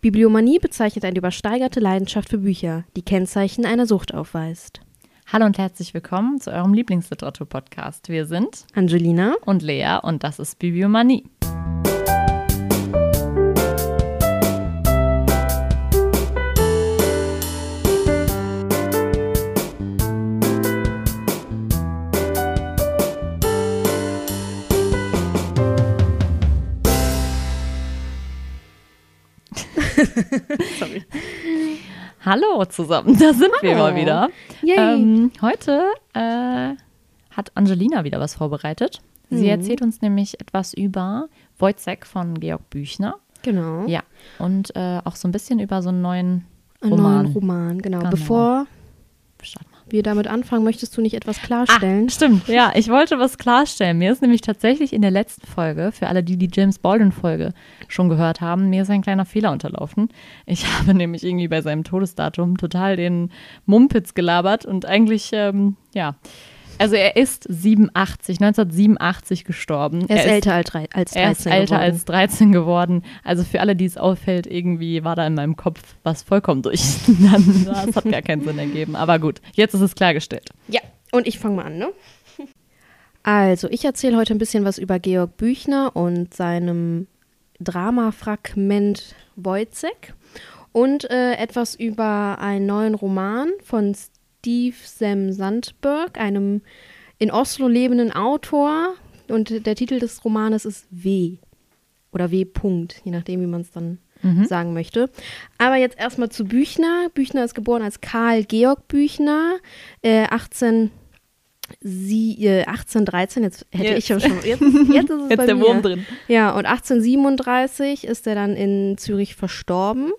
[0.00, 4.80] Bibliomanie bezeichnet eine übersteigerte Leidenschaft für Bücher, die Kennzeichen einer Sucht aufweist.
[5.30, 8.08] Hallo und herzlich willkommen zu eurem Lieblingsliteratur-Podcast.
[8.08, 11.24] Wir sind Angelina und Lea und das ist Bibliomanie.
[32.30, 33.62] Hallo zusammen, da sind Hallo.
[33.62, 34.28] wir mal wieder.
[34.62, 35.82] Ähm, heute
[36.14, 36.76] äh,
[37.32, 39.00] hat Angelina wieder was vorbereitet.
[39.30, 39.48] Sie mhm.
[39.48, 43.16] erzählt uns nämlich etwas über Wojciech von Georg Büchner.
[43.42, 43.84] Genau.
[43.88, 44.04] Ja,
[44.38, 46.44] und äh, auch so ein bisschen über so einen neuen
[46.84, 46.92] Roman.
[46.92, 47.98] Einen neuen Roman, genau.
[47.98, 48.10] genau.
[48.10, 48.66] Bevor
[49.92, 52.06] wir damit anfangen, möchtest du nicht etwas klarstellen?
[52.08, 53.98] Ah, stimmt, ja, ich wollte was klarstellen.
[53.98, 57.52] Mir ist nämlich tatsächlich in der letzten Folge, für alle, die die James Baldwin-Folge
[57.88, 60.08] schon gehört haben, mir ist ein kleiner Fehler unterlaufen.
[60.46, 63.30] Ich habe nämlich irgendwie bei seinem Todesdatum total den
[63.66, 66.16] Mumpitz gelabert und eigentlich, ähm, ja,
[66.80, 70.06] also er ist 87, 1987 gestorben.
[70.08, 70.54] Er ist, er ist älter
[70.92, 71.82] als 13 Er ist älter geworden.
[71.82, 73.02] als 13 geworden.
[73.22, 77.84] Also für alle, die es auffällt, irgendwie war da in meinem Kopf was vollkommen durcheinander.
[77.86, 78.96] Das hat gar keinen Sinn ergeben.
[78.96, 80.48] Aber gut, jetzt ist es klargestellt.
[80.68, 80.80] Ja,
[81.12, 81.88] und ich fange mal an, ne?
[83.22, 87.06] Also, ich erzähle heute ein bisschen was über Georg Büchner und seinem
[87.60, 90.14] Dramafragment Wojcek
[90.72, 93.94] und äh, etwas über einen neuen Roman von
[94.40, 96.62] Steve Sam Sandberg, einem
[97.18, 98.94] in Oslo lebenden Autor.
[99.28, 101.36] Und der Titel des Romanes ist W.
[102.10, 102.44] Oder W.
[102.44, 104.46] -Punkt, je nachdem, wie man es dann mhm.
[104.46, 105.10] sagen möchte.
[105.58, 107.08] Aber jetzt erstmal zu Büchner.
[107.14, 109.58] Büchner ist geboren als Karl Georg Büchner,
[110.02, 110.90] äh, 18
[111.80, 113.98] sie, äh, 1813, jetzt hätte yes.
[113.98, 114.60] ich ja schon, jetzt,
[114.92, 115.66] jetzt ist es jetzt bei der mir.
[115.66, 116.06] Wurm drin.
[116.26, 120.10] Ja, und 1837 ist er dann in Zürich verstorben.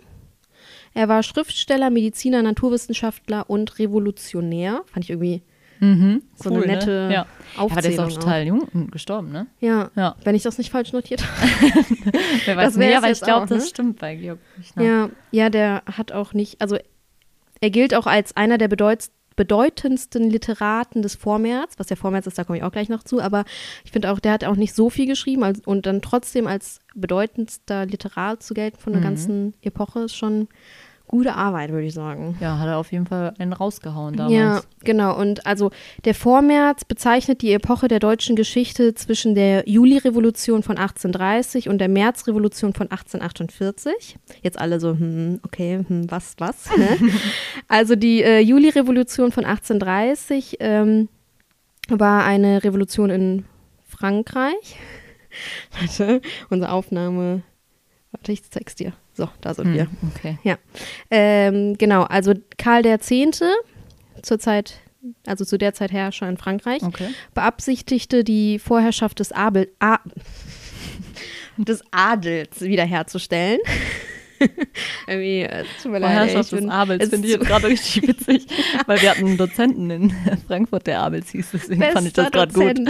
[0.94, 4.84] Er war Schriftsteller, Mediziner, Naturwissenschaftler und Revolutionär.
[4.92, 5.42] Fand ich irgendwie
[5.80, 6.74] mhm, so cool, eine ne?
[6.74, 7.14] nette ne?
[7.14, 7.22] ja.
[7.58, 7.72] Aufzählung.
[7.72, 9.48] Aber der ist auch total jung gestorben, ne?
[9.60, 10.16] Ja, ja.
[10.24, 11.52] wenn ich das nicht falsch notiert habe.
[12.46, 13.70] Wer weiß das mehr, aber ich glaube, das ne?
[13.70, 14.40] stimmt bei Georg
[14.78, 16.78] Ja, ja, der hat auch nicht, also
[17.62, 22.38] er gilt auch als einer der bedeutendsten bedeutendsten Literaten des Vormärz, was der Vormärz ist,
[22.38, 23.46] da komme ich auch gleich noch zu, aber
[23.84, 26.80] ich finde auch, der hat auch nicht so viel geschrieben als, und dann trotzdem als
[26.96, 29.06] bedeutendster Literat zu gelten von der mhm.
[29.06, 30.48] ganzen Epoche ist schon
[31.12, 32.38] gute Arbeit, würde ich sagen.
[32.40, 34.34] Ja, hat er auf jeden Fall einen rausgehauen damals.
[34.34, 35.16] Ja, genau.
[35.16, 35.70] Und also
[36.06, 41.90] der Vormärz bezeichnet die Epoche der deutschen Geschichte zwischen der Julirevolution von 1830 und der
[41.90, 44.18] Märzrevolution von 1848.
[44.42, 46.70] Jetzt alle so, hm, okay, hm, was, was?
[47.68, 51.10] also die äh, Julirevolution von 1830 ähm,
[51.90, 53.46] war eine Revolution in
[53.86, 54.80] Frankreich.
[55.80, 57.44] Warte, unsere Aufnahme.
[58.12, 58.94] Warte, ich zeig's dir.
[59.14, 59.88] So, da sind hm, wir.
[60.16, 60.38] Okay.
[60.44, 60.58] Ja.
[61.10, 63.12] Ähm, genau, also Karl X.
[64.22, 64.80] zur Zeit,
[65.28, 67.10] also zu der Zeit Herrscher in Frankreich, okay.
[67.34, 70.00] beabsichtigte die Vorherrschaft des, Abel, A
[71.58, 73.60] des Adels wiederherzustellen.
[75.08, 78.48] Irgendwie, äh, tut mir leid, Vorherrschaft des Abels finde ich jetzt gerade richtig witzig,
[78.88, 80.16] weil wir hatten einen Dozenten in
[80.48, 82.90] Frankfurt, der Abels hieß, deswegen Bester fand ich das gerade gut.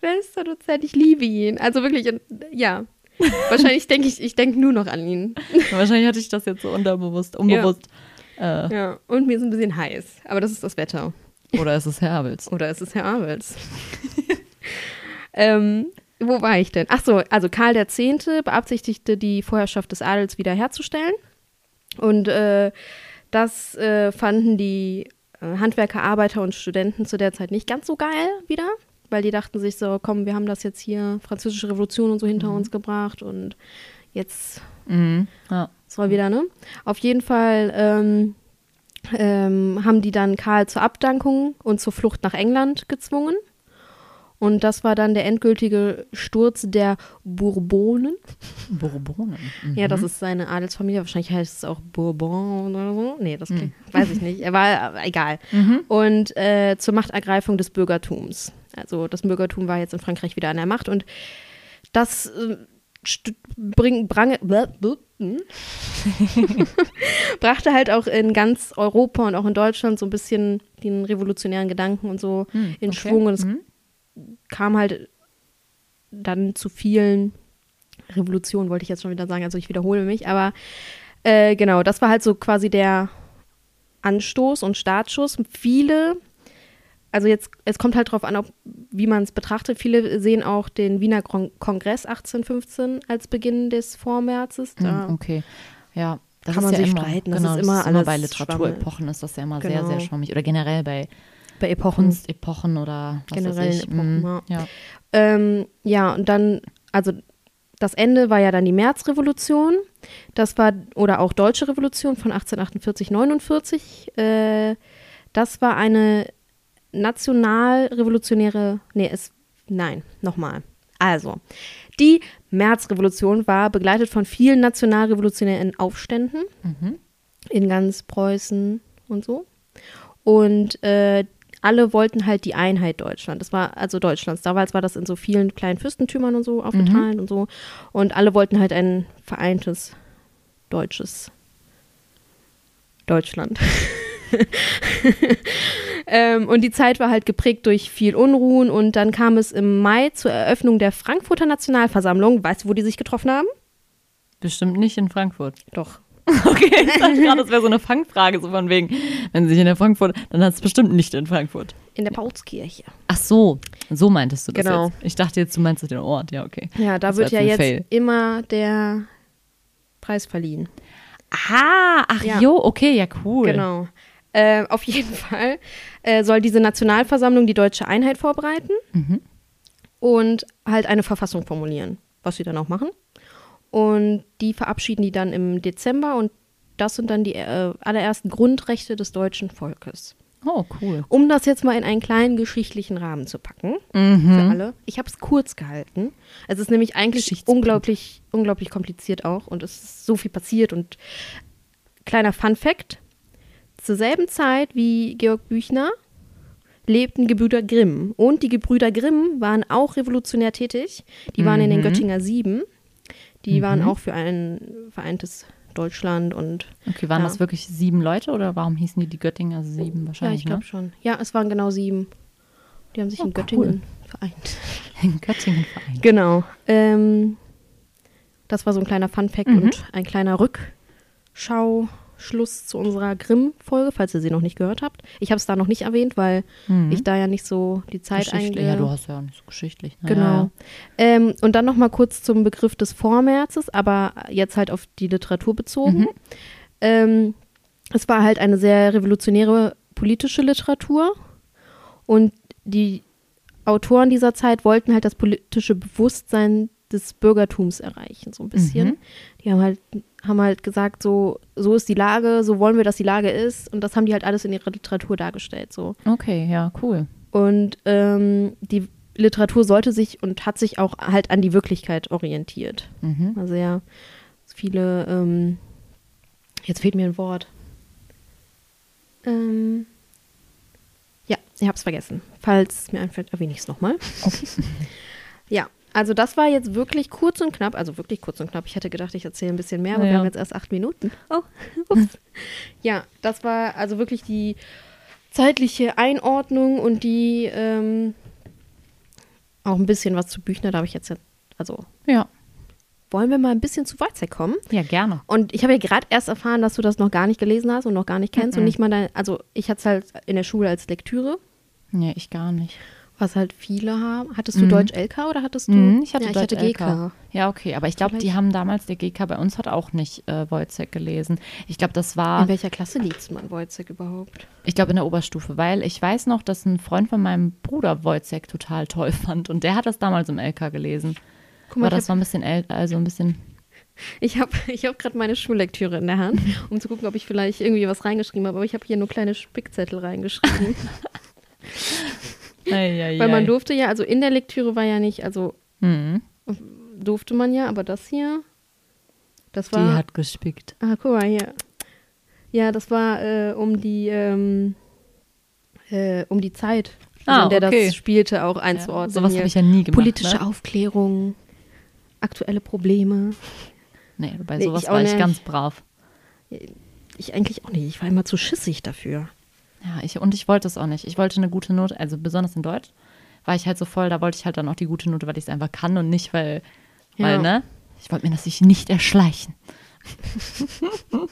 [0.00, 1.58] Bester Dozent, ich liebe ihn.
[1.58, 2.12] Also wirklich,
[2.52, 2.84] ja,
[3.50, 5.34] Wahrscheinlich denke ich, ich denke nur noch an ihn.
[5.70, 7.88] Wahrscheinlich hatte ich das jetzt so unterbewusst, unbewusst.
[8.38, 8.66] Ja.
[8.66, 8.74] Äh.
[8.74, 10.04] ja, und mir ist ein bisschen heiß.
[10.24, 11.12] Aber das ist das Wetter.
[11.58, 12.50] Oder ist es Herr Abels?
[12.50, 13.54] Oder ist es Herr Abels?
[15.34, 15.86] ähm,
[16.18, 16.86] wo war ich denn?
[16.88, 17.98] Ach so, also Karl X.
[18.44, 21.12] beabsichtigte, die Vorherrschaft des Adels wiederherzustellen.
[21.98, 22.72] Und äh,
[23.30, 25.08] das äh, fanden die
[25.40, 28.68] äh, Handwerker, Arbeiter und Studenten zu der Zeit nicht ganz so geil wieder
[29.12, 32.26] weil die dachten sich so, komm, wir haben das jetzt hier, Französische Revolution und so
[32.26, 32.56] hinter mhm.
[32.56, 33.56] uns gebracht und
[34.12, 35.28] jetzt mhm.
[35.50, 35.68] ja.
[35.86, 36.44] soll wieder, ne?
[36.84, 38.34] Auf jeden Fall ähm,
[39.16, 43.34] ähm, haben die dann Karl zur Abdankung und zur Flucht nach England gezwungen.
[44.38, 48.16] Und das war dann der endgültige Sturz der Bourbonen.
[48.70, 49.38] Bourbonen?
[49.62, 49.74] Mhm.
[49.76, 50.98] Ja, das ist seine Adelsfamilie.
[50.98, 53.16] Wahrscheinlich heißt es auch Bourbon oder so.
[53.20, 53.70] Nee, das mhm.
[53.92, 54.40] weiß ich nicht.
[54.40, 55.38] Er war äh, egal.
[55.52, 55.84] Mhm.
[55.86, 58.52] Und äh, zur Machtergreifung des Bürgertums.
[58.76, 61.04] Also das Bürgertum war jetzt in Frankreich wieder an der Macht und
[61.92, 62.56] das äh,
[63.56, 64.36] bring, brang,
[65.18, 65.40] hm?
[67.40, 71.68] brachte halt auch in ganz Europa und auch in Deutschland so ein bisschen den revolutionären
[71.68, 72.98] Gedanken und so hm, in okay.
[72.98, 73.60] Schwung und es mhm.
[74.48, 75.08] kam halt
[76.10, 77.32] dann zu vielen
[78.10, 80.52] Revolutionen, wollte ich jetzt schon wieder sagen, also ich wiederhole mich, aber
[81.24, 83.08] äh, genau, das war halt so quasi der
[84.02, 85.38] Anstoß und Startschuss.
[85.48, 86.16] Viele
[87.12, 89.78] also jetzt, es kommt halt darauf an, ob, wie man es betrachtet.
[89.78, 94.74] Viele sehen auch den Wiener Kongress 1815 als Beginn des Vormärzes.
[94.74, 95.42] Da, hm, okay,
[95.94, 96.18] ja.
[96.44, 98.16] Das Kann ist man ja sich immer, streiten, das genau, ist immer das alles bei
[98.16, 99.86] Literaturepochen ist das ja immer sehr, Genau.
[99.86, 100.32] sehr schwammig.
[100.32, 101.06] Oder generell bei
[101.60, 102.06] bei Epochen.
[102.06, 103.84] Kunstepochen oder was Generellen weiß ich.
[103.84, 104.42] Epochen, Mhm, ja.
[104.48, 104.66] ja.
[105.12, 106.60] Ähm, ja, und dann,
[106.90, 107.12] also
[107.78, 109.74] das Ende war ja dann die Märzrevolution.
[110.34, 114.18] Das war, oder auch Deutsche Revolution von 1848, 49.
[114.18, 114.74] Äh,
[115.32, 116.26] das war eine
[116.92, 119.32] nationalrevolutionäre, nee, es,
[119.68, 120.62] nein, nochmal.
[120.98, 121.36] Also,
[121.98, 126.98] die Märzrevolution war begleitet von vielen nationalrevolutionären Aufständen Mhm.
[127.50, 129.46] in ganz Preußen und so.
[130.22, 131.24] Und äh,
[131.60, 133.40] alle wollten halt die Einheit Deutschland.
[133.40, 134.42] Das war also Deutschlands.
[134.42, 137.46] Damals war das in so vielen kleinen Fürstentümern und so aufgeteilt und so.
[137.92, 139.94] Und alle wollten halt ein vereintes
[140.70, 141.30] deutsches
[143.06, 143.58] Deutschland.
[146.06, 149.78] ähm, und die Zeit war halt geprägt durch viel Unruhen und dann kam es im
[149.80, 152.42] Mai zur Eröffnung der Frankfurter Nationalversammlung.
[152.42, 153.46] Weißt du, wo die sich getroffen haben?
[154.40, 155.56] Bestimmt nicht in Frankfurt.
[155.72, 156.00] Doch.
[156.46, 158.90] Okay, ich dachte gerade, das wäre so eine Fangfrage, so von wegen,
[159.32, 161.74] wenn sie sich in der Frankfurt, dann hat es bestimmt nicht in Frankfurt.
[161.94, 162.84] In der Paulskirche.
[163.08, 163.58] Ach so,
[163.90, 164.86] so meintest du das Genau.
[164.86, 164.96] jetzt.
[165.02, 166.70] Ich dachte jetzt, du meinst den Ort, ja, okay.
[166.78, 167.84] Ja, da Das wird ja jetzt Fail.
[167.90, 169.02] immer der
[170.00, 170.68] Preis verliehen.
[171.50, 172.38] Ah, ach Ja.
[172.40, 173.46] jo, okay, ja, cool.
[173.46, 173.88] Genau.
[174.32, 175.58] Äh, auf jeden Fall
[176.02, 179.20] äh, soll diese Nationalversammlung die deutsche Einheit vorbereiten Mhm.
[180.00, 182.88] und halt eine Verfassung formulieren, was sie dann auch machen.
[183.70, 186.30] Und die verabschieden die dann im Dezember und
[186.76, 190.14] das sind dann die äh, allerersten Grundrechte des deutschen Volkes.
[190.44, 191.04] Oh, cool.
[191.08, 194.50] Um das jetzt mal in einen kleinen geschichtlichen Rahmen zu packen, für Mhm.
[194.50, 194.74] alle.
[194.86, 196.12] Ich habe es kurz gehalten.
[196.48, 200.72] Es ist nämlich eigentlich unglaublich, unglaublich kompliziert auch und es ist so viel passiert.
[200.72, 200.96] Und
[202.04, 202.98] kleiner Fun Fact:
[203.82, 205.90] Zur selben Zeit wie Georg Büchner
[206.86, 208.12] lebten Gebrüder Grimm.
[208.16, 211.04] Und die Gebrüder Grimm waren auch revolutionär tätig.
[211.36, 211.84] Die waren in den Mhm.
[211.84, 212.62] Göttinger Sieben.
[213.44, 213.88] Die waren Mhm.
[213.88, 217.28] auch für ein vereintes Deutschland und Okay, waren Ja.
[217.28, 220.40] das wirklich sieben Leute oder warum hießen die die Göttinger sieben ja, wahrscheinlich?
[220.40, 220.92] ich glaube schon.
[221.02, 222.08] Ja, es waren genau sieben.
[222.94, 223.32] Die haben sich Oh, in cool.
[223.34, 224.32] Göttingen vereint.
[225.02, 225.02] ne?
[225.02, 226.02] In Göttingen vereint.
[226.02, 226.44] Genau.
[226.68, 227.36] Ähm,
[228.48, 229.62] das war so ein kleiner Funfact Mhm.
[229.62, 230.34] und ein kleiner
[232.22, 235.02] Rückschau-Schluss zu unserer Grimm-Folge, falls ihr sie noch nicht gehört habt.
[235.20, 236.92] Ich habe es da noch nicht erwähnt, weil Mhm.
[236.92, 238.68] ich da ja nicht so die Zeit Geschichtlich, einge...
[238.68, 239.96] ja, du hast ja auch nicht so geschichtlich.
[240.02, 240.08] Ne?
[240.08, 240.22] Genau.
[240.22, 240.50] Ja,
[240.98, 245.08] Ähm, und dann noch mal kurz zum Begriff des Vormärzes, aber jetzt halt auf die
[245.08, 245.98] Literatur bezogen.
[246.00, 246.08] Mhm.
[246.80, 247.34] Ähm,
[247.92, 251.14] es war halt eine sehr revolutionäre politische Literatur
[252.06, 252.32] und
[252.64, 253.02] die
[253.64, 258.88] Autoren dieser Zeit wollten halt das politische Bewusstsein des Bürgertums erreichen, so ein bisschen.
[258.88, 258.96] Mhm.
[259.42, 259.80] Die haben halt,
[260.22, 263.72] haben halt gesagt, so, so ist die Lage, so wollen wir, dass die Lage ist.
[263.72, 265.72] Und das haben die halt alles in ihrer Literatur dargestellt.
[265.72, 265.94] So.
[266.04, 267.06] Okay, ja, cool.
[267.30, 272.88] Und ähm, die Literatur sollte sich und hat sich auch halt an die Wirklichkeit orientiert.
[273.00, 273.34] Mhm.
[273.36, 273.80] Also ja,
[274.54, 275.58] viele, ähm,
[276.64, 277.46] jetzt fehlt mir ein Wort.
[279.24, 279.86] Ähm,
[281.26, 282.22] ja, ich hab's vergessen.
[282.40, 283.96] Falls es mir einfällt, erwähne ich es nochmal.
[285.48, 288.66] ja, also das war jetzt wirklich kurz und knapp, also wirklich kurz und knapp.
[288.66, 290.10] Ich hätte gedacht, ich erzähle ein bisschen mehr, aber Ja.
[290.12, 291.10] wir haben jetzt erst acht Minuten.
[291.30, 291.42] Oh,
[291.90, 292.18] ups.
[292.82, 294.56] ja, das war also wirklich die
[295.30, 298.14] zeitliche Einordnung und die ähm,
[299.64, 301.12] auch ein bisschen was zu Büchner, da habe ich jetzt,
[301.56, 302.28] also Ja,
[303.10, 304.56] wollen wir mal ein bisschen zu Weizsäck kommen?
[304.70, 305.20] ja, gerne.
[305.26, 307.86] Und ich habe ja gerade erst erfahren, dass du das noch gar nicht gelesen hast
[307.86, 308.66] und noch gar nicht kennst und Mhm.
[308.66, 311.38] nicht mal dein, also ich hatte es halt in der Schule als Lektüre,
[311.94, 312.78] Nee, ich gar nicht.
[313.22, 314.36] Was halt viele haben.
[314.36, 314.68] Hattest du Mhm.
[314.68, 315.72] Deutsch LK oder hattest du?
[315.72, 317.12] Mhm, ich hatte ja, ich hatte GK.
[317.30, 320.28] Ja, okay, aber ich glaube, die haben damals, der GK bei uns hat auch nicht
[320.28, 321.38] äh, Wojciech gelesen.
[321.66, 324.46] Ich glaube, das In war, welcher Klasse liest man Wojciech überhaupt?
[324.64, 328.04] ich glaube, in der Oberstufe, weil ich weiß noch, dass ein Freund von meinem Bruder
[328.04, 331.16] Wojciech total toll fand und der hat das damals im LK gelesen.
[331.70, 333.36] Guck mal, Aber das war habe ein bisschen älter, also ein bisschen,
[334.20, 337.24] ich hab, ich hab gerade meine Schullektüre in der Hand, um zu gucken, ob ich
[337.24, 338.58] vielleicht irgendwie was reingeschrieben habe.
[338.58, 340.74] Aber ich habe hier nur kleine Spickzettel reingeschrieben.
[342.70, 346.22] ei, ei, Weil man durfte ja, also in der Lektüre war ja nicht, also Mhm.
[346.98, 348.42] durfte man ja, aber das hier,
[349.52, 349.94] das Die war.
[349.94, 350.76] hat gespickt.
[350.80, 351.54] Ah, guck mal hier.
[352.52, 354.74] Ja, das war äh, um die ähm,
[355.90, 356.92] äh, um die Zeit,
[357.26, 357.86] Ah, in der okay.
[357.86, 359.10] das spielte, auch Ja, einzuordnen.
[359.10, 359.40] sowas hier.
[359.40, 359.94] habe ich ja nie gemacht.
[359.98, 360.46] Politische ne?
[360.46, 361.34] Aufklärung,
[362.20, 363.30] aktuelle Probleme.
[364.18, 365.18] Nee, bei Nee, sowas ich auch war ich nicht.
[365.18, 365.82] ganz brav.
[367.18, 367.84] Ich eigentlich auch nicht.
[367.86, 369.28] Ich war immer zu schissig dafür.
[369.84, 371.06] Ja, ich, und ich wollte es auch nicht.
[371.06, 372.90] Ich wollte eine gute Note, also besonders in Deutsch
[373.44, 375.36] war ich halt so voll, da wollte ich halt dann auch die gute Note, weil
[375.36, 376.62] ich es einfach kann und nicht, weil,
[377.16, 377.26] Ja.
[377.26, 377.62] weil, ne?
[378.00, 379.54] Ich wollte mir das sich nicht erschleichen.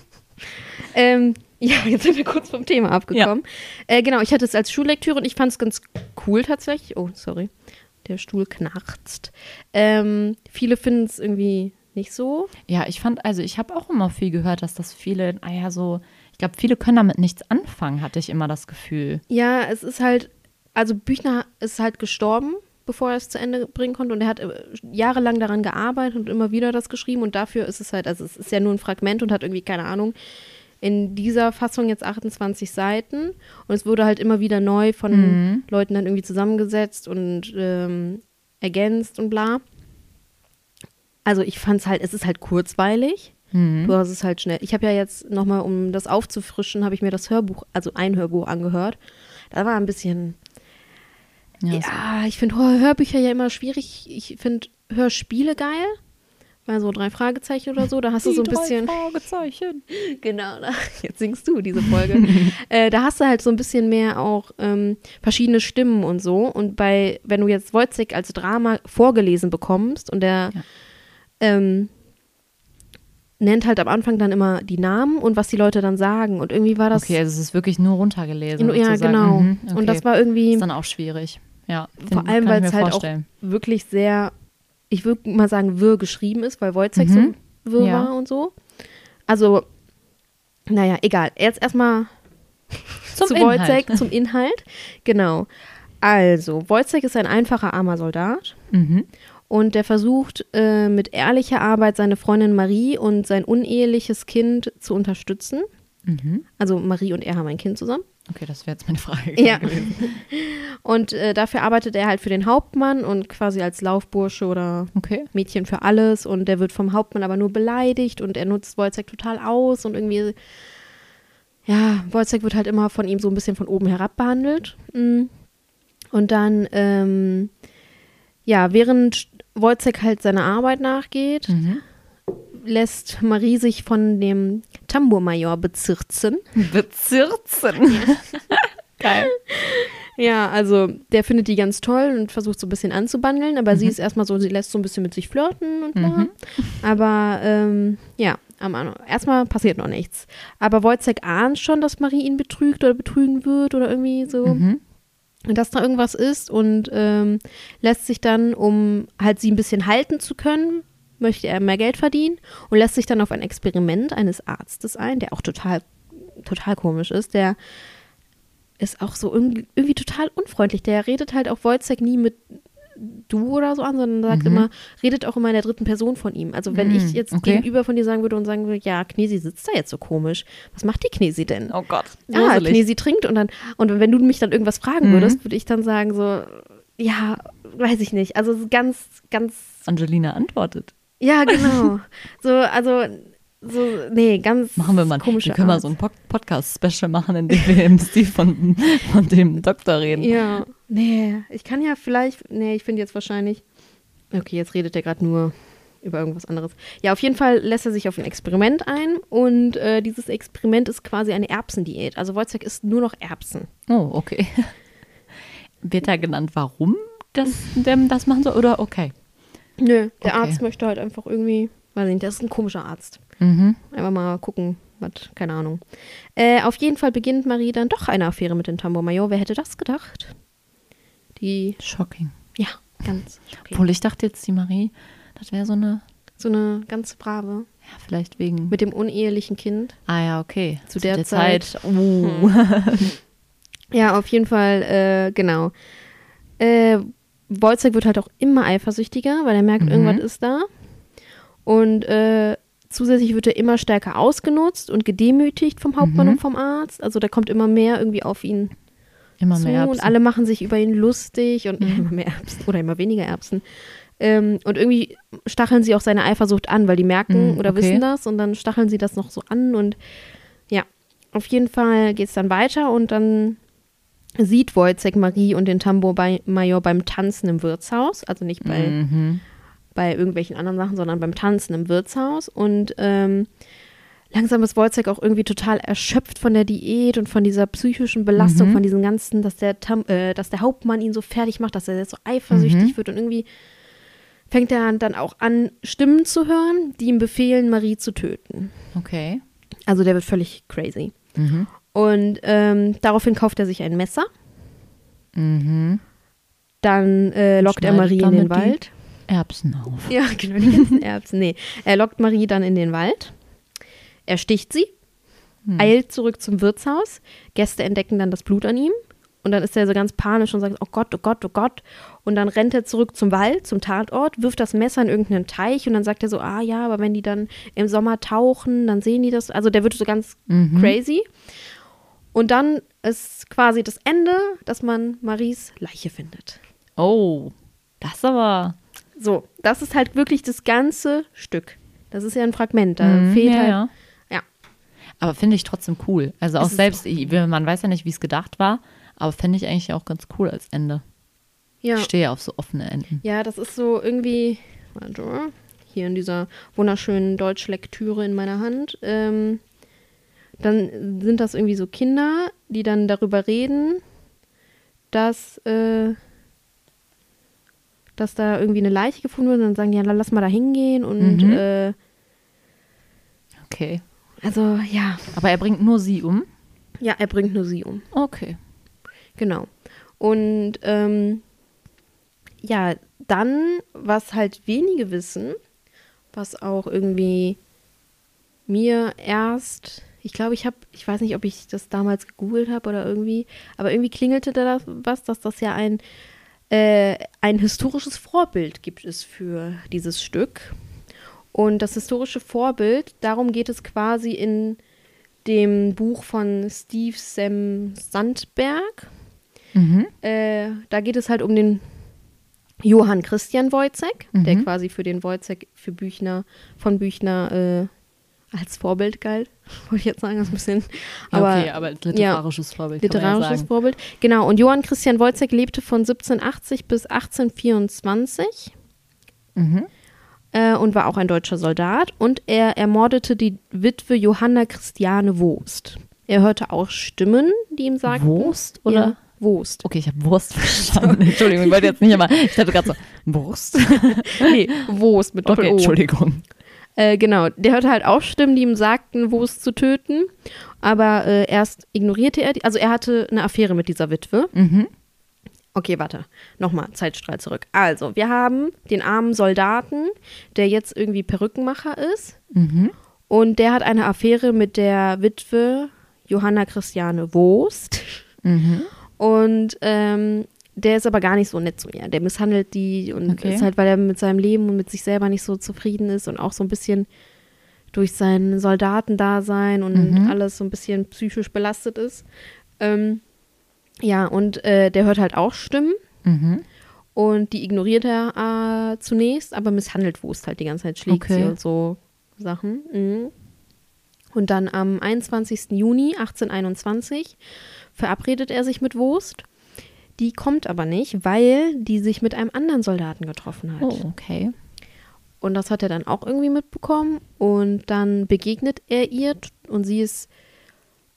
[0.94, 3.44] Ähm, ja, jetzt sind wir kurz vom Thema abgekommen.
[3.86, 5.82] Äh, genau, ich hatte es als Schullektüre und ich fand es ganz
[6.26, 6.96] cool tatsächlich.
[6.96, 7.50] Oh, sorry.
[8.08, 9.30] Der Stuhl knarzt.
[9.74, 12.48] Ähm, viele finden es irgendwie nicht so.
[12.66, 15.70] Ja, ich fand, also ich habe auch immer viel gehört, dass das viele, ah ja,
[15.70, 16.00] so,
[16.40, 19.20] glaube, viele können damit nichts anfangen, hatte ich immer das Gefühl.
[19.28, 20.30] Ja, es ist halt,
[20.74, 22.54] also Büchner ist halt gestorben,
[22.86, 24.48] bevor er es zu Ende bringen konnte und er hat äh,
[24.90, 28.36] jahrelang daran gearbeitet und immer wieder das geschrieben und dafür ist es halt, also es
[28.36, 30.14] ist ja nur ein Fragment und hat irgendwie, keine Ahnung,
[30.80, 33.30] in dieser Fassung jetzt 28 Seiten
[33.68, 35.62] und es wurde halt immer wieder neu von Mhm.
[35.70, 38.22] Leuten dann irgendwie zusammengesetzt und ähm,
[38.60, 39.60] ergänzt und bla.
[41.22, 43.34] Also ich fand es halt, es ist halt kurzweilig.
[43.52, 43.86] Mhm.
[43.86, 44.58] Du hast es halt schnell.
[44.60, 48.16] Ich habe ja jetzt nochmal, um das aufzufrischen, habe ich mir das Hörbuch, also ein
[48.16, 48.98] Hörbuch angehört.
[49.50, 50.34] Da war ein bisschen,
[51.62, 54.06] Ja, ja, ich finde Hör Hörbücher ja immer schwierig.
[54.08, 55.86] Ich finde Hörspiele geil.
[56.66, 58.86] Weil so drei Fragezeichen oder so, da hast du so ein bisschen.
[58.86, 59.82] Fragezeichen.
[60.20, 62.22] Genau, da- jetzt singst du diese Folge.
[62.68, 66.46] äh, da hast du halt so ein bisschen mehr auch ähm, verschiedene Stimmen und so.
[66.46, 70.62] Und bei, wenn du jetzt Wojcik als Drama vorgelesen bekommst und der Ja.
[71.40, 71.88] ähm,
[73.40, 76.38] nennt halt am Anfang dann immer die Namen und was die Leute dann sagen.
[76.40, 77.02] Und irgendwie war das.
[77.02, 78.68] Okay, also es ist wirklich nur runtergelesen.
[78.68, 79.00] ja, sozusagen.
[79.12, 79.40] genau.
[79.40, 81.40] Mhm, Und das war irgendwie ist dann auch schwierig.
[81.66, 83.02] Ja, vor allem, weil es halt auch
[83.40, 84.32] wirklich sehr,
[84.88, 87.34] ich würde mal sagen, wirr geschrieben ist, weil Wojcik Mhm.
[87.64, 87.92] so wirr Ja.
[88.04, 88.52] war und so.
[89.26, 89.62] Also,
[90.68, 91.30] naja, egal.
[91.38, 92.06] Jetzt erstmal
[93.14, 93.96] Zum zu Inhalt.
[93.98, 94.64] Zum Inhalt.
[95.04, 95.46] Genau.
[96.00, 99.04] Also, Wojcik ist ein einfacher armer Soldat Mhm.
[99.50, 104.94] Und der versucht äh, mit ehrlicher Arbeit seine Freundin Marie und sein uneheliches Kind zu
[104.94, 105.62] unterstützen.
[106.04, 106.44] Mhm.
[106.56, 108.04] Also Marie und er haben ein Kind zusammen.
[108.30, 109.58] Okay, das wäre jetzt meine Frage Ja.
[109.58, 109.92] gewesen.
[110.82, 115.24] Und äh, dafür arbeitet er halt für den Hauptmann und quasi als Laufbursche oder Okay.
[115.32, 116.26] Mädchen für alles.
[116.26, 119.94] Und der wird vom Hauptmann aber nur beleidigt und er nutzt Wojcik total aus und
[119.94, 120.34] irgendwie,
[121.66, 124.76] ja, Wojcik wird halt immer von ihm so ein bisschen von oben herab behandelt.
[124.94, 125.24] Mm.
[126.12, 127.50] Und dann, ähm,
[128.44, 129.28] ja, während
[129.62, 131.78] Wojcik halt seiner Arbeit nachgeht, Mhm.
[132.64, 136.38] lässt Marie sich von dem Tambourmajor bezirzen.
[136.72, 137.74] Bezirzen.
[138.98, 139.26] Geil.
[140.18, 143.86] Ja, also der findet die ganz toll und versucht so ein bisschen anzubandeln, aber sie
[143.86, 145.94] ist erstmal so, sie lässt so ein bisschen mit sich flirten und.
[145.96, 146.28] Mhm.
[146.82, 150.26] Aber ähm, ja, am Anfang, erstmal passiert noch nichts.
[150.58, 154.46] Aber Wojciech ahnt schon, dass Marie ihn betrügt oder betrügen wird oder irgendwie so.
[154.48, 154.80] Mhm.
[155.44, 157.38] Dass da irgendwas ist und ähm,
[157.80, 160.82] lässt sich dann, um halt sie ein bisschen halten zu können,
[161.18, 165.18] möchte er mehr Geld verdienen und lässt sich dann auf ein Experiment eines Arztes ein,
[165.18, 165.82] der auch total,
[166.44, 167.34] total komisch ist.
[167.34, 167.56] Der
[168.78, 170.82] ist auch so irgendwie, total unfreundlich.
[170.82, 172.36] Der redet halt auch Wojciech nie mit
[173.28, 174.52] du oder so an, sondern sagt Mhm.
[174.52, 174.70] immer,
[175.02, 176.52] redet auch immer in der dritten Person von ihm.
[176.54, 177.54] Also wenn Mhm, ich jetzt okay.
[177.56, 180.44] gegenüber von dir sagen würde und sagen würde, ja, Knesi sitzt da jetzt so komisch.
[180.74, 181.70] Was macht die Knesi denn?
[181.72, 182.04] Oh Gott.
[182.28, 182.68] Ja, gruselig.
[182.72, 185.12] Knesi trinkt und dann, und wenn du mich dann irgendwas fragen Mhm.
[185.12, 186.42] würdest, würde ich dann sagen, so,
[186.98, 188.36] ja, weiß ich nicht.
[188.36, 189.54] Also so ganz, ganz,
[189.86, 190.92] Angelina antwortet.
[191.20, 191.98] ja, genau.
[192.42, 193.04] so, also,
[193.62, 193.80] so,
[194.12, 195.18] nee, ganz Machen wir mal.
[195.18, 195.82] komische Wir können mal Art.
[195.82, 198.76] so ein Pod- Podcast-Special machen, in dem wir im Stil von,
[199.12, 200.22] von dem Doktor reden.
[200.22, 203.62] Ja, nee, ich kann ja vielleicht, nee, ich finde jetzt wahrscheinlich,
[204.32, 205.52] okay, jetzt redet er gerade nur
[206.02, 206.72] über irgendwas anderes.
[207.02, 210.88] Ja, auf jeden Fall lässt er sich auf ein Experiment ein und äh, dieses Experiment
[210.88, 212.16] ist quasi eine Erbsendiät.
[212.16, 213.68] Also Wojciech isst nur noch Erbsen.
[213.90, 214.46] Oh, okay.
[215.82, 216.96] Wird da genannt, warum
[217.34, 218.54] das, der das machen soll?
[218.56, 219.12] Oder okay.
[219.78, 220.40] Nö, der Okay.
[220.48, 223.20] Arzt möchte halt einfach irgendwie, weiß ich nicht, das ist ein komischer Arzt.
[223.40, 223.74] Mhm.
[223.92, 225.80] Einfach mal gucken, was, keine Ahnung.
[226.34, 229.28] Äh, auf jeden Fall beginnt Marie dann doch eine Affäre mit dem Tambour Major.
[229.30, 230.34] Wer hätte das gedacht?
[231.40, 232.30] Die, Shocking.
[232.58, 232.68] ja,
[233.04, 233.72] ganz, okay.
[233.72, 234.90] Obwohl ich dachte jetzt, die Marie,
[235.38, 236.02] das wäre so eine,
[236.36, 238.68] so eine ganz brave, ja, vielleicht wegen.
[238.68, 239.94] mit dem unehelichen Kind.
[240.06, 240.80] ah ja, okay.
[240.86, 241.64] Zu der Zeit.
[241.64, 241.84] Zeit.
[241.84, 242.50] Uh.
[243.92, 245.72] Ja, auf jeden Fall, äh, genau.
[246.58, 246.98] Äh,
[247.48, 249.90] Wojciech wird halt auch immer eifersüchtiger, weil er merkt, Mhm.
[249.90, 250.60] irgendwas ist da.
[251.64, 252.56] Und äh,
[252.90, 256.32] zusätzlich wird er immer stärker ausgenutzt und gedemütigt vom Hauptmann Mhm.
[256.34, 257.02] und vom Arzt.
[257.02, 258.70] Also da kommt immer mehr irgendwie auf ihn
[259.38, 260.04] Immer zu mehr und Erbsen.
[260.04, 261.86] alle machen sich über ihn lustig und Mhm.
[261.98, 263.62] immer mehr Erbsen oder immer weniger Erbsen.
[264.22, 265.16] Ähm, und irgendwie
[265.46, 267.78] stacheln sie auch seine Eifersucht an, weil die merken Mhm, oder okay.
[267.78, 269.96] wissen das und dann stacheln sie das noch so an und
[270.70, 270.82] ja,
[271.32, 273.56] auf jeden Fall geht es dann weiter und dann
[274.36, 279.40] sieht Wojciech Marie und den Tambour-Major beim Tanzen im Wirtshaus, also nicht bei, Mhm.
[279.94, 283.46] Bei irgendwelchen anderen Sachen, sondern beim Tanzen im Wirtshaus und ähm,
[284.32, 288.68] langsam ist Wojciech auch irgendwie total erschöpft von der Diät und von dieser psychischen Belastung,
[288.68, 288.72] Mhm.
[288.74, 291.88] von diesen ganzen, dass der, Tam äh, dass der Hauptmann ihn so fertig macht, dass
[291.88, 292.96] er jetzt so eifersüchtig Mhm.
[292.96, 293.44] wird und irgendwie
[294.48, 298.70] fängt er dann auch an, Stimmen zu hören, die ihm befehlen, Marie zu töten.
[298.96, 299.40] Okay.
[299.86, 301.12] Also der wird völlig crazy.
[301.36, 301.66] Mhm.
[301.92, 304.24] Und ähm, daraufhin kauft er sich ein Messer.
[305.34, 306.00] Mhm.
[306.80, 308.90] Dann äh, lockt er Marie in den Wald.
[309.30, 310.10] Erbsen auf.
[310.10, 311.38] Ja, genau, die ganzen Erbsen.
[311.38, 313.32] Nee, er lockt Marie dann in den Wald.
[314.26, 314.86] Er sticht sie,
[315.78, 317.20] eilt zurück zum Wirtshaus.
[317.54, 318.92] Gäste entdecken dann das Blut an ihm.
[319.42, 321.82] Und dann ist er so ganz panisch und sagt, oh Gott, oh Gott, oh Gott.
[322.24, 325.86] Und dann rennt er zurück zum Wald, zum Tatort, wirft das Messer in irgendeinen Teich
[325.86, 329.00] und dann sagt er so, ah ja, aber wenn die dann im Sommer tauchen, dann
[329.00, 329.50] sehen die das.
[329.50, 330.36] Also der wird so ganz
[330.78, 331.22] crazy.
[332.32, 334.32] Und dann ist quasi das Ende,
[334.64, 336.60] dass man Maries Leiche findet.
[336.96, 337.52] Oh,
[337.98, 338.74] das aber.
[339.22, 341.76] So, das ist halt wirklich das ganze Stück.
[342.08, 342.98] Das ist ja ein Fragment.
[343.00, 343.68] Da Mhm, fehlt ja, halt.
[343.68, 343.88] ja.
[344.30, 344.42] Ja.
[345.18, 346.32] Aber finde ich trotzdem cool.
[346.40, 348.80] Also auch selbst, ich, man weiß ja nicht, wie es gedacht war,
[349.16, 351.02] aber finde ich eigentlich auch ganz cool als Ende.
[351.82, 351.96] Ja.
[351.98, 353.20] Ich stehe auf so offene Enden.
[353.22, 354.58] ja, das ist so irgendwie.
[354.94, 355.52] Warte.
[355.92, 356.46] Hier in dieser
[356.76, 358.96] wunderschönen Deutschlektüre in meiner Hand.
[359.02, 359.60] Ähm,
[360.58, 364.00] dann sind das irgendwie so Kinder, die dann darüber reden,
[365.10, 366.14] dass, äh,
[368.20, 370.46] dass da irgendwie eine Leiche gefunden wird und dann sagen, die, ja, lass mal da
[370.46, 371.52] hingehen und Mhm.
[371.52, 371.92] äh,
[373.66, 374.00] Okay.
[374.42, 376.44] also ja, Aber er bringt nur sie um.
[377.00, 378.02] ja, er bringt nur sie um.
[378.10, 378.56] Okay.
[379.36, 379.66] Genau.
[380.18, 381.42] Und ähm,
[382.60, 382.94] ja,
[383.26, 385.54] dann, was halt wenige wissen,
[386.32, 387.56] was auch irgendwie
[388.66, 392.88] mir erst, ich glaube, ich habe, ich weiß nicht, ob ich das damals gegoogelt habe
[392.90, 393.46] oder irgendwie,
[393.76, 395.98] aber irgendwie klingelte da was, dass das ja ein,
[396.70, 400.74] äh, ein historisches Vorbild gibt es für dieses Stück.
[401.52, 404.76] Und das historische Vorbild, darum geht es quasi in
[405.46, 409.08] dem Buch von Steve Sam Sandberg.
[409.74, 410.06] Mhm.
[410.22, 411.80] Äh, da geht es halt um den
[412.82, 414.64] Johann Christian Wojcek, der Mhm.
[414.64, 416.44] quasi für den Wojcek für Büchner,
[416.78, 417.99] von Büchner äh,
[418.58, 419.48] als Vorbild galt.
[419.90, 420.78] Wollte ich jetzt sagen, das ein bisschen.
[421.32, 423.02] Ja, Aber, okay, aber literarisches Vorbild.
[423.02, 423.66] kann man literarisches ja.
[423.66, 423.96] Vorbild.
[424.20, 428.72] Genau, und Johann Christian Wojcek lebte von 1780 bis 1824
[429.54, 429.84] Mhm.
[430.52, 432.12] äh, und war auch ein deutscher Soldat.
[432.18, 435.96] Und er ermordete die Witwe Johanna Christiane Wurst.
[436.26, 438.26] Er hörte auch Stimmen, die ihm sagten.
[438.26, 438.94] Wurst oder?
[439.00, 439.84] Ja, Wurst.
[439.84, 441.22] Okay, ich habe Wurst verstanden.
[441.22, 442.30] Entschuldigung, ich wollte jetzt nicht immer.
[442.30, 442.94] Ich hatte gerade so,
[443.26, 443.78] Wurst?
[444.40, 445.76] Nee, Wurst mit Okay, Doppel-O.
[445.76, 446.42] Entschuldigung.
[447.00, 450.24] Äh, genau, der hörte halt auch Stimmen, die ihm sagten, Wurst zu töten.
[450.82, 452.62] Aber äh, erst ignorierte er die.
[452.62, 454.50] Also er hatte eine Affäre mit dieser Witwe.
[454.52, 454.86] Mhm.
[455.72, 456.26] Okay, warte.
[456.58, 457.68] Nochmal, Zeitstrahl zurück.
[457.72, 460.08] Also, wir haben den armen Soldaten,
[460.56, 462.38] der jetzt irgendwie Perückenmacher ist.
[462.52, 462.90] Mhm.
[463.28, 465.88] Und der hat eine Affäre mit der Witwe
[466.26, 468.02] Johanna Christiane Wurst.
[468.42, 468.82] Mhm.
[469.16, 470.44] Und ähm,
[470.80, 472.08] der ist aber gar nicht so nett zu ihr.
[472.08, 473.54] Der misshandelt die und Okay.
[473.54, 476.28] ist halt, weil er mit seinem Leben und mit sich selber nicht so zufrieden ist
[476.28, 477.06] und auch so ein bisschen
[477.92, 480.30] durch sein Soldatendasein und Mhm.
[480.30, 482.24] alles so ein bisschen psychisch belastet ist.
[482.78, 483.20] Ähm,
[484.00, 485.92] ja, und äh, der hört halt auch Stimmen
[486.24, 486.60] Mhm.
[487.14, 491.34] und die ignoriert er äh, zunächst, aber misshandelt Wurst halt die ganze Zeit, schlägt Okay.
[491.34, 491.96] sie und so
[492.38, 492.80] Sachen.
[492.92, 493.30] Mhm.
[494.32, 495.72] Und dann am 21.
[495.72, 497.36] Juni 1821
[497.92, 499.42] verabredet er sich mit Wurst.
[500.20, 503.82] Die kommt aber nicht, weil die sich mit einem anderen Soldaten getroffen hat.
[503.82, 504.52] Oh, okay.
[505.40, 507.20] Und das hat er dann auch irgendwie mitbekommen.
[507.38, 509.34] Und dann begegnet er ihr
[509.68, 510.28] und sie ist,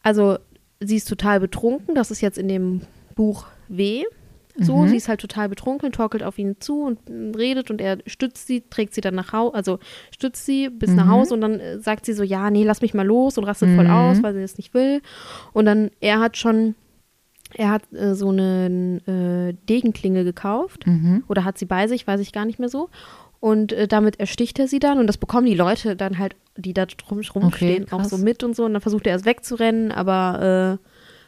[0.02, 0.38] also
[0.80, 1.94] sie ist total betrunken.
[1.96, 2.82] Das ist jetzt in dem
[3.16, 4.04] Buch W.
[4.56, 4.88] So, Mhm.
[4.90, 8.46] sie ist halt total betrunken, torkelt auf ihn zu und mm, redet und er stützt
[8.46, 9.80] sie, trägt sie dann nach Hause, also
[10.12, 11.12] stützt sie bis nach Mhm.
[11.12, 13.70] Hause und dann äh, sagt sie so, ja, nee, lass mich mal los und rastet
[13.76, 13.90] voll Mhm.
[13.90, 15.02] aus, weil sie das nicht will.
[15.54, 16.76] Und dann, er hat schon,
[17.56, 21.24] er hat äh, so eine äh, Degenklinge gekauft Mhm.
[21.28, 22.90] oder hat sie bei sich, weiß ich gar nicht mehr so.
[23.40, 26.74] Und äh, damit ersticht er sie dann und das bekommen die Leute dann halt, die
[26.74, 28.10] da drum rumstehen, auch krass.
[28.12, 28.64] so mit und so.
[28.66, 30.80] Und dann versucht er erst wegzurennen, aber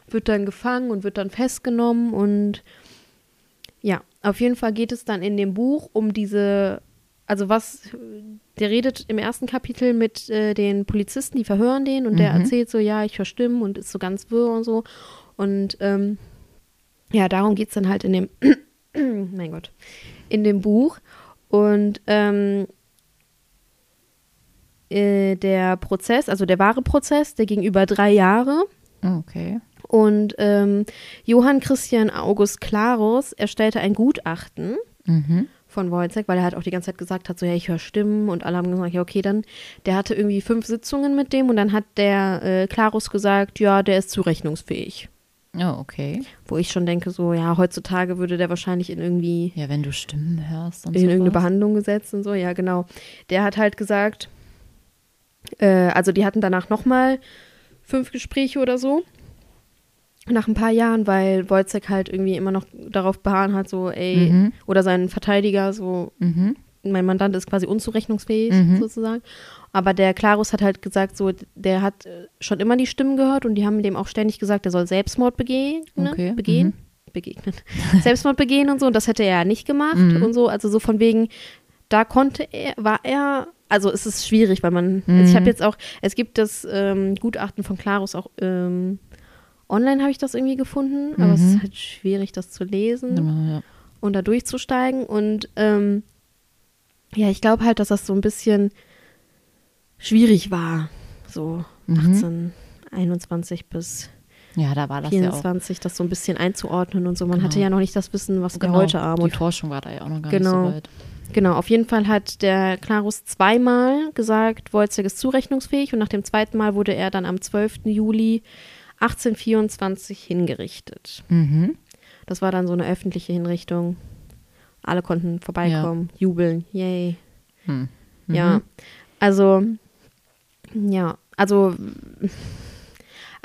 [0.08, 2.14] äh, wird dann gefangen und wird dann festgenommen.
[2.14, 2.62] Und
[3.82, 6.80] ja, auf jeden Fall geht es dann in dem Buch um diese,
[7.26, 7.82] also was,
[8.58, 12.40] der redet im ersten Kapitel mit äh, den Polizisten, die verhören den und der Mhm.
[12.40, 14.84] erzählt so, ja, ich höre Stimmen und ist so ganz wirr und so.
[15.36, 16.18] Und ähm,
[17.12, 18.28] ja, darum geht es dann halt in dem,
[19.36, 19.70] mein Gott,
[20.28, 20.98] in dem Buch.
[21.48, 22.66] Und ähm,
[24.88, 28.64] äh, der Prozess, also der wahre Prozess, der ging über drei Jahre.
[29.02, 29.60] Okay.
[29.88, 30.84] Und ähm,
[31.24, 34.76] Johann Christian August Klarus erstellte ein Gutachten
[35.08, 35.46] Mhm.
[35.68, 37.78] von Wojcek, weil er halt auch die ganze Zeit gesagt hat, so ja, ich höre
[37.78, 39.42] Stimmen und alle haben gesagt, ja, okay, dann,
[39.84, 43.84] der hatte irgendwie fünf Sitzungen mit dem und dann hat der äh, Klarus gesagt, ja,
[43.84, 45.08] der ist zurechnungsfähig.
[45.58, 46.22] Oh, okay.
[46.46, 49.92] Wo ich schon denke, so, ja, heutzutage würde der wahrscheinlich in irgendwie Ja, wenn du
[49.92, 51.42] Stimmen hörst und in irgendeine sowas.
[51.42, 52.86] Behandlung gesetzt und so, ja, genau.
[53.30, 54.28] Der hat halt gesagt,
[55.58, 57.18] äh, also die hatten danach nochmal
[57.82, 59.02] fünf Gespräche oder so.
[60.28, 64.28] Nach ein paar Jahren, weil Wojcek halt irgendwie immer noch darauf beharren hat, so, ey,
[64.32, 64.52] Mhm.
[64.66, 66.56] oder sein Verteidiger, so, Mhm.
[66.92, 68.76] Mein Mandant ist quasi unzurechnungsfähig Mhm.
[68.78, 69.22] sozusagen.
[69.72, 73.44] Aber der Klarus hat halt gesagt, so, der hat äh, schon immer die Stimmen gehört
[73.44, 76.72] und die haben dem auch ständig gesagt, er soll Selbstmord begehen, Okay, begehen,
[77.12, 77.54] begegnen,
[78.02, 78.86] Selbstmord begehen und so.
[78.86, 80.22] Und das hätte er ja nicht gemacht Mhm.
[80.22, 80.48] und so.
[80.48, 81.28] Also so von wegen,
[81.88, 85.36] da konnte er, war er, also es ist schwierig, weil man, also ich Mhm.
[85.36, 88.98] habe jetzt auch, es gibt das ähm, Gutachten von Klarus auch, ähm,
[89.68, 91.48] online habe ich das irgendwie gefunden, aber es Mhm.
[91.56, 93.62] ist halt schwierig, das zu lesen ja.
[94.00, 95.04] und da durchzusteigen.
[95.04, 96.02] Und ähm,
[97.16, 98.70] ja, ich glaube halt, dass das so ein bisschen
[99.98, 100.88] schwierig war.
[101.28, 102.12] So Mhm.
[102.14, 102.52] 18,
[102.92, 104.10] 21 bis
[104.58, 105.40] ja, da war das ja auch.
[105.42, 107.26] 24, das so ein bisschen einzuordnen und so.
[107.26, 107.48] Man Genau.
[107.50, 109.16] hatte ja noch nicht das Wissen, was wir Genau, heute haben.
[109.16, 110.62] die Und Forschung war da ja auch noch gar Genau.
[110.62, 110.88] nicht so weit.
[111.34, 116.24] genau, auf jeden Fall hat der Klarus zweimal gesagt, Wojciech ist zurechnungsfähig und nach dem
[116.24, 117.80] zweiten Mal wurde er dann am 12.
[117.84, 118.42] Juli
[119.00, 121.22] 1824 hingerichtet.
[121.28, 121.76] Mhm.
[122.24, 123.96] Das war dann so eine öffentliche Hinrichtung.
[124.86, 127.16] Alle konnten vorbeikommen, jubeln, yay.
[127.66, 127.88] Hm.
[128.28, 128.62] Ja,
[129.20, 129.62] also,
[130.74, 131.74] ja, also,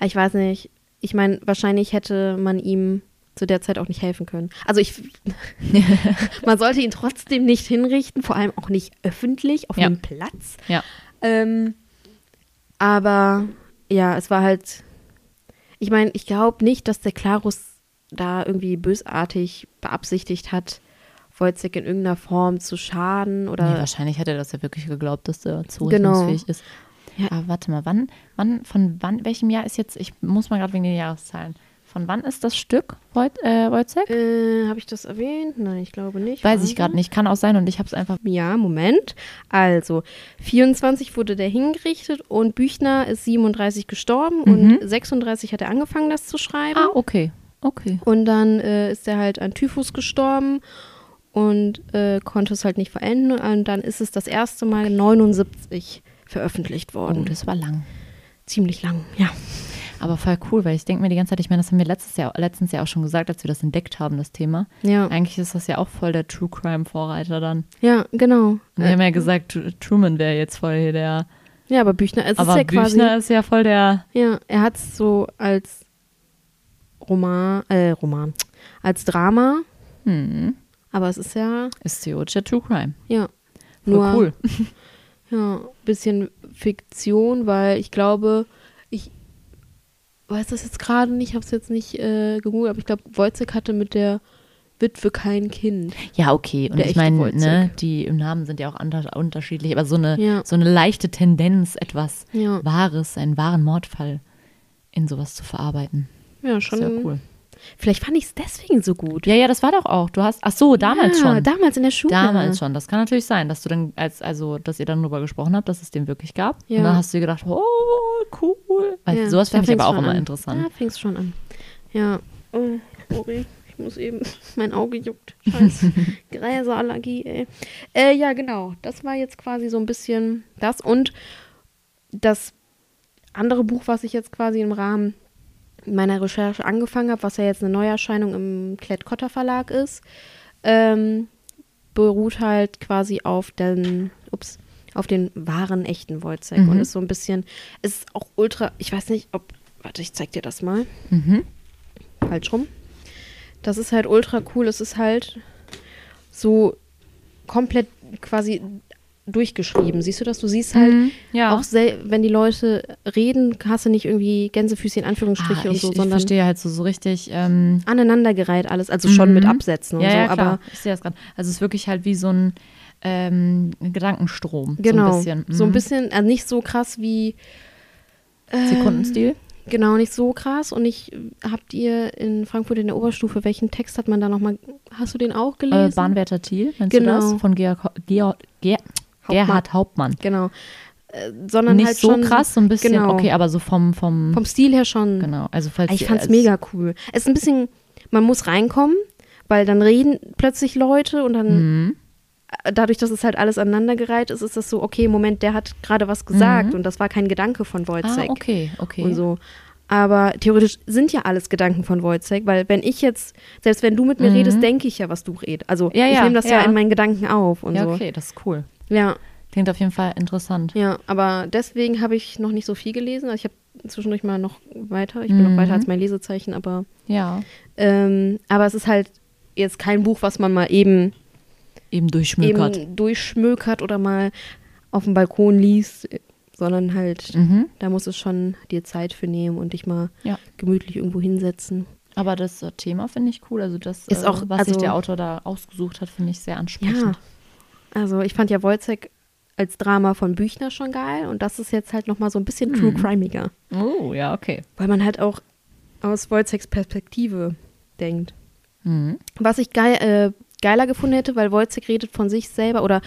[0.03, 0.69] ich weiß nicht.
[1.01, 3.01] Ich meine, wahrscheinlich hätte man ihm
[3.35, 4.49] zu der Zeit auch nicht helfen können.
[4.65, 5.01] Also ich,
[6.45, 9.87] man sollte ihn trotzdem nicht hinrichten, vor allem auch nicht öffentlich auf Ja.
[9.87, 10.57] einem Platz.
[10.67, 10.83] Ja.
[11.21, 11.73] Ähm,
[12.77, 13.45] aber
[13.89, 14.83] ja, es war halt,
[15.79, 17.61] ich meine, ich glaube nicht, dass der Klarus
[18.11, 20.81] da irgendwie bösartig beabsichtigt hat,
[21.41, 25.27] Wojciech in irgendeiner Form zu schaden oder Nee, wahrscheinlich hat er das ja wirklich geglaubt,
[25.27, 25.63] dass Genau.
[25.63, 26.63] zurechnungsfähig ist.
[27.17, 27.27] Ja.
[27.31, 30.71] Aber warte mal, wann, wann, von wann, welchem Jahr ist jetzt, ich muss mal gerade
[30.71, 34.09] wegen den Jahreszahlen, von wann ist das Stück, Woj, äh, Wojciech?
[34.09, 35.57] Äh, habe ich das erwähnt?
[35.57, 36.41] Nein, ich glaube nicht.
[36.41, 39.13] Weiß ich gerade nicht, kann auch sein und ich habe es einfach, Ja, Moment.
[39.49, 40.03] Also,
[40.39, 44.77] 24 wurde der hingerichtet und Büchner ist 37 gestorben Mhm.
[44.81, 46.79] und 36 hat er angefangen, das zu schreiben.
[46.79, 47.99] ah, okay, okay.
[48.05, 50.61] Und dann äh, ist er halt an Typhus gestorben
[51.31, 53.31] und äh, konnte es halt nicht verenden.
[53.31, 57.25] Und dann ist es das erste Mal 79 veröffentlicht Oh, worden.
[57.25, 57.83] das war lang.
[58.45, 59.29] Ziemlich lang, ja.
[59.99, 61.85] Aber voll cool, weil ich denke mir die ganze Zeit, ich meine, das haben wir
[61.85, 64.65] letztes Jahr, letztens ja auch schon gesagt, als wir das entdeckt haben, das Thema.
[64.81, 67.65] Ja, Eigentlich ist das ja auch voll der True Crime Vorreiter dann.
[67.81, 68.49] ja genau.
[68.53, 71.27] Und wir haben ja gesagt, Tru- Truman wäre jetzt voll hier der.
[71.67, 72.95] Ja, aber Büchner, es aber ist ja quasi.
[72.97, 74.05] Büchner ist ja voll der.
[74.11, 75.85] Ja, er hat es so als
[77.07, 78.33] Roman, äh, Roman,
[78.81, 79.61] als Drama,
[80.05, 80.55] Hm,
[80.91, 82.93] aber es ist ja, ist theoretisch der True Crime.
[83.07, 83.27] ja,
[83.83, 84.33] Voll nur, cool.
[85.31, 88.45] ja, bisschen Fiktion, weil ich glaube,
[88.89, 89.09] ich
[90.27, 93.53] weiß das jetzt gerade nicht, habe es jetzt nicht äh, gegoogelt, aber ich glaube, Wojciech
[93.53, 94.21] hatte mit der
[94.79, 95.93] Witwe kein Kind.
[96.15, 96.69] Ja, okay.
[96.71, 99.95] Und Der ich meine, ne, die im Namen sind ja auch unter unterschiedlich, aber so
[99.95, 100.41] eine, Ja.
[100.43, 104.21] so eine leichte Tendenz, etwas Ja, Wahres, einen wahren Mordfall
[104.91, 106.09] in sowas zu verarbeiten.
[106.41, 106.81] ja schon.
[106.81, 107.19] ja cool.
[107.77, 109.25] Vielleicht fand ich es deswegen so gut.
[109.27, 110.09] Ja, ja, das war doch auch.
[110.09, 111.43] Du hast, ach so, damals ja, schon.
[111.43, 112.13] Damals in der Schule.
[112.13, 112.73] Damals schon.
[112.73, 115.69] Das kann natürlich sein, dass du dann, als, also, dass ihr dann darüber gesprochen habt,
[115.69, 116.57] dass es den wirklich gab.
[116.67, 116.79] Ja.
[116.79, 117.61] Und dann hast du dir gedacht, oh,
[118.41, 118.97] cool.
[119.05, 120.17] Weil Ja, sowas da finde ich aber auch schon immer an.
[120.17, 120.65] interessant.
[120.65, 121.33] Da fing es schon an.
[121.93, 122.19] Ja.
[122.53, 122.77] Oh,
[123.11, 123.45] sorry.
[123.69, 124.19] Ich muss eben.
[124.55, 125.35] Mein Auge juckt.
[125.49, 125.91] Scheiße.
[126.31, 127.47] Gräserallergie, ey.
[127.93, 128.73] Äh, ja, genau.
[128.81, 130.81] Das war jetzt quasi so ein bisschen das.
[130.81, 131.13] Und
[132.11, 132.53] das
[133.33, 135.13] andere Buch, was ich jetzt quasi im Rahmen
[135.85, 140.01] meiner Recherche angefangen habe, was ja jetzt eine Neuerscheinung im Klett-Cotta Verlag ist,
[140.63, 141.27] ähm,
[141.93, 144.57] beruht halt quasi auf den, ups,
[144.93, 146.69] auf den wahren, echten Wojciech Mhm.
[146.69, 147.45] und ist so ein bisschen,
[147.81, 151.45] ist auch ultra, ich weiß nicht, ob, warte, ich zeig dir das mal, Mhm.
[152.27, 152.67] falsch rum.
[153.61, 155.39] Das ist halt ultra cool, es ist halt
[156.31, 156.77] so
[157.47, 157.87] komplett
[158.21, 158.61] quasi
[159.31, 160.01] durchgeschrieben.
[160.01, 160.39] Siehst du das?
[160.39, 161.55] Du siehst halt Mhm, ja.
[161.55, 161.63] auch,
[162.03, 162.83] wenn die Leute
[163.15, 166.57] reden, hast du nicht irgendwie Gänsefüßchen, Anführungsstriche Ah, und ich, so, ich sondern verstehe halt
[166.59, 167.29] so, so richtig.
[167.33, 169.35] Ähm, aneinandergereiht alles, also schon Mhm.
[169.35, 170.39] mit Absätzen und ja, so, ja, klar.
[170.39, 171.15] aber ich sehe das gerade.
[171.35, 172.53] Also es ist wirklich halt wie so ein
[173.03, 174.77] ähm, Gedankenstrom.
[174.79, 175.45] genau, So ein bisschen.
[175.49, 175.73] so ein Mhm.
[175.73, 177.35] bisschen, also nicht so krass wie
[178.51, 179.35] ähm, Sekundenstil.
[179.67, 180.71] Genau, nicht so krass.
[180.71, 181.11] Und ich
[181.49, 184.57] habt ihr in Frankfurt in der Oberstufe, welchen Text hat man da nochmal,
[184.91, 185.95] hast du den auch Äh, gelesen?
[185.95, 187.15] Bahnwärter Thiel, meinst Genau.
[187.19, 187.41] du das?
[187.41, 188.77] Von Georg, Georg, Ger,
[189.23, 189.45] Hauptmann.
[189.47, 190.15] Gerhard Hauptmann.
[190.21, 190.49] Genau.
[191.07, 193.13] Äh, sondern Nicht halt so schon krass, so ein bisschen, genau.
[193.13, 195.19] okay, aber so vom, vom, vom Stil her schon.
[195.19, 195.47] genau.
[195.51, 196.93] Also falls Ich ihr- fand's es- mega cool.
[197.11, 197.67] Es ist ein bisschen,
[198.11, 198.95] man muss reinkommen,
[199.49, 201.95] weil dann reden plötzlich Leute und dann Mhm.
[202.73, 206.07] dadurch, dass es halt alles aneinandergereiht ist, ist das so, okay, Moment, der hat gerade
[206.07, 206.75] was gesagt Mhm.
[206.75, 209.03] und das war kein Gedanke von Ah, Wojciech okay, okay.
[209.03, 209.37] und so.
[209.89, 214.05] Aber theoretisch sind ja alles Gedanken von Wojciech, weil wenn ich jetzt, selbst wenn du
[214.05, 214.37] mit mir Mhm.
[214.37, 215.69] redest, denke ich ja, was du redest.
[215.69, 216.59] Also Ja, ich ja, nehme das ja.
[216.59, 216.63] ja.
[216.63, 217.89] in meinen Gedanken auf und Ja, so.
[217.91, 218.63] okay, das ist cool.
[218.91, 219.15] Ja,
[219.51, 220.73] Klingt auf jeden Fall interessant.
[220.75, 223.29] ja, aber deswegen habe ich noch nicht so viel gelesen.
[223.29, 225.21] Also ich habe zwischendurch mal noch weiter.
[225.23, 225.57] Ich bin noch Mhm.
[225.57, 227.41] weiter als mein Lesezeichen, aber Ja.
[227.77, 229.11] ähm, aber es ist halt
[229.55, 231.13] jetzt kein Buch, was man mal eben
[231.89, 232.77] eben durchschmökert.
[232.77, 234.31] eben durchschmökert oder mal
[234.91, 236.07] auf dem Balkon liest,
[236.55, 237.65] sondern halt, Mhm.
[237.79, 240.37] da muss es schon dir Zeit für nehmen und dich mal Ja.
[240.57, 241.85] gemütlich irgendwo hinsetzen.
[242.15, 243.61] Aber das Thema finde ich cool.
[243.61, 246.39] Also das, Ist äh, auch- was sich also- der Autor da ausgesucht hat, finde ich
[246.39, 247.17] sehr Ja, ansprechend.
[247.93, 249.09] Also ich fand ja Wojciech
[249.57, 252.73] als Drama von Büchner schon geil und das ist jetzt halt nochmal so ein bisschen
[252.73, 252.97] true Mhm.
[252.97, 254.61] crimeiger, Oh, ja, okay.
[254.77, 255.39] weil man halt auch
[256.01, 257.55] aus Wojciechs Perspektive
[257.99, 258.33] denkt.
[258.83, 259.19] Mhm.
[259.39, 260.31] Was ich geil, äh,
[260.63, 263.01] geiler gefunden hätte, weil Wojciech redet von sich selber oder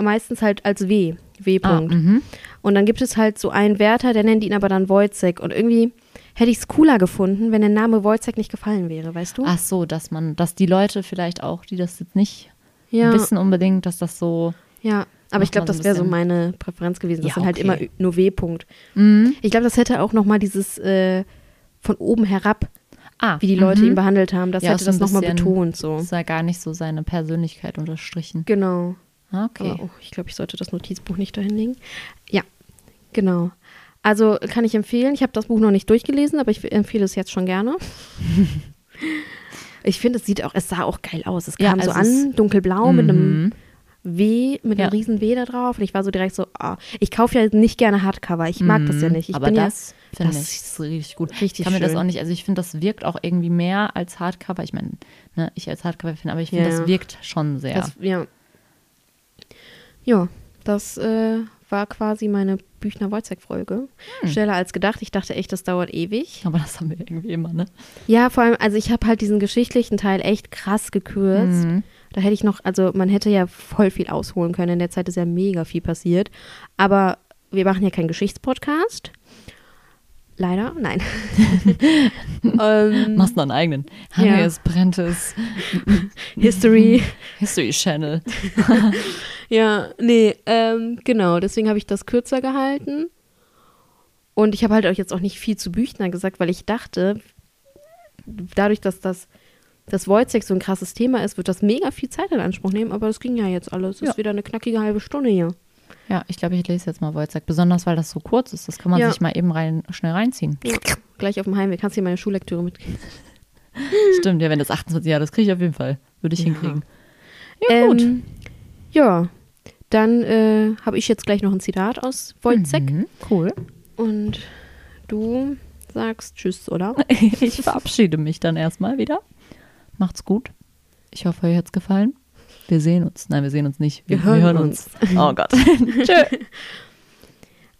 [0.00, 1.58] meistens halt als W, W.
[1.62, 1.94] Ah, -Punkt.
[1.94, 2.22] mhm.
[2.62, 5.40] Und dann gibt es halt so einen Wärter, der nennt ihn aber dann Wojciech.
[5.40, 5.92] Und irgendwie
[6.34, 9.42] hätte ich es cooler gefunden, wenn der Name Wojciech nicht gefallen wäre, weißt du?
[9.46, 12.49] Ach so, dass man, dass die Leute vielleicht auch, die das jetzt nicht
[12.90, 14.54] ja, wissen unbedingt, dass das so.
[14.82, 15.06] ja.
[15.32, 17.22] Aber ich glaube, das wäre so meine Präferenz gewesen.
[17.22, 17.64] Das Ja, sind halt okay.
[17.64, 18.66] immer nur W-Punkt.
[18.96, 19.36] Mhm.
[19.42, 21.22] Ich glaube, das hätte auch nochmal dieses äh,
[21.80, 22.68] von oben herab,
[23.20, 23.88] Ah, wie die Leute mhm.
[23.88, 25.76] ihn behandelt haben, das Ja, hätte das nochmal betont.
[25.76, 25.98] So.
[25.98, 28.42] Das sei gar nicht so seine Persönlichkeit unterstrichen.
[28.44, 28.96] Genau.
[29.30, 29.70] Ah, Okay.
[29.70, 31.76] Aber, oh, ich glaube, ich sollte das Notizbuch nicht dahin legen.
[32.28, 32.42] Ja,
[33.12, 33.52] genau.
[34.02, 35.14] Also kann ich empfehlen.
[35.14, 37.76] Ich habe das Buch noch nicht durchgelesen, aber ich empfehle es jetzt schon gerne.
[39.84, 41.48] ich finde, es sieht auch, es sah auch geil aus.
[41.48, 43.52] Es Ja, kam so also es- an, dunkelblau mit einem Mhm.
[44.02, 44.86] W, mit Ja.
[44.86, 45.76] einem riesen W da drauf.
[45.76, 48.48] Und ich war so direkt so, ah, ich kaufe ja nicht gerne Hardcover.
[48.48, 49.16] Ich mag das ja Mhm.
[49.16, 49.28] nicht.
[49.28, 51.30] Ich Aber das finde das ich ist richtig gut.
[51.42, 51.98] richtig ich kann mir das schön.
[51.98, 54.62] auch nicht, also ich finde, das wirkt auch irgendwie mehr als Hardcover.
[54.62, 54.92] Ich meine,
[55.36, 56.70] ne, ich als Hardcover finde, aber ich finde, Ja.
[56.78, 57.74] das wirkt schon sehr.
[57.74, 58.26] Das, ja.
[60.04, 60.28] Ja,
[60.64, 63.88] das äh, war quasi meine Büchner-Wojciech-Folge.
[64.20, 64.28] Hm.
[64.28, 65.02] Schneller als gedacht.
[65.02, 66.42] Ich dachte echt, das dauert ewig.
[66.44, 67.66] aber das haben wir irgendwie immer, ne?
[68.06, 71.64] Ja, vor allem, also ich habe halt diesen geschichtlichen Teil echt krass gekürzt.
[71.64, 71.82] Mhm.
[72.12, 74.72] Da hätte ich noch, also man hätte ja voll viel ausholen können.
[74.72, 76.30] In der Zeit ist ja mega viel passiert.
[76.76, 77.18] Aber
[77.50, 79.12] wir machen ja keinen Geschichtspodcast.
[80.40, 81.02] Leider, nein.
[82.58, 83.84] ähm, Machst noch einen eigenen.
[84.16, 84.22] Ja.
[84.32, 85.34] Hannes Brentes
[86.34, 87.02] History.
[87.38, 88.22] History Channel.
[89.52, 91.40] Ja, nee, ähm, genau.
[91.40, 93.10] Deswegen habe ich das kürzer gehalten.
[94.34, 97.20] Und ich habe halt euch jetzt auch nicht viel zu Büchner gesagt, weil ich dachte,
[98.26, 99.26] dadurch, dass das
[99.86, 102.92] dass Wojciech so ein krasses Thema ist, wird das mega viel Zeit in Anspruch nehmen,
[102.92, 103.96] aber das ging ja jetzt alles.
[103.96, 104.10] Es Ja.
[104.10, 105.48] ist wieder eine knackige halbe Stunde hier.
[106.10, 108.66] Ja, ich glaube, ich lese jetzt mal Wojciech, besonders weil das so kurz ist.
[108.66, 109.10] Das kann man Ja.
[109.10, 110.58] sich mal eben rein, schnell reinziehen.
[110.64, 110.76] Ja,
[111.18, 111.80] gleich auf dem Heimweg.
[111.80, 112.98] Kannst du dir meine Schullektüre mitgeben?
[114.18, 115.98] Stimmt, ja, wenn das 28 Jahre, das kriege ich auf jeden Fall.
[116.20, 116.84] Würde ich hinkriegen.
[117.68, 118.02] Ja, gut.
[118.02, 118.22] Ähm,
[118.90, 119.28] ja,
[119.90, 122.90] dann äh, habe ich jetzt gleich noch ein Zitat aus Wojciech.
[122.90, 123.54] Mhm, cool.
[123.96, 124.40] Und
[125.06, 125.56] du
[125.94, 126.96] sagst Tschüss, oder?
[127.08, 129.20] Ich verabschiede mich dann erstmal wieder.
[129.98, 130.50] Macht's gut.
[131.12, 132.14] Ich hoffe, euch hat's gefallen.
[132.70, 133.28] Wir sehen uns.
[133.28, 134.04] Nein, wir sehen uns nicht.
[134.06, 134.74] Wir hören
[135.16, 135.50] Oh Gott.
[136.04, 136.36] Tschö.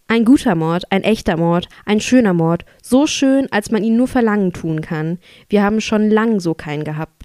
[0.07, 4.09] Ein guter Mord, ein echter Mord, ein schöner Mord, so schön, als man ihn nur
[4.09, 5.19] verlangen tun kann.
[5.47, 7.20] Wir haben schon lang so keinen gehabt.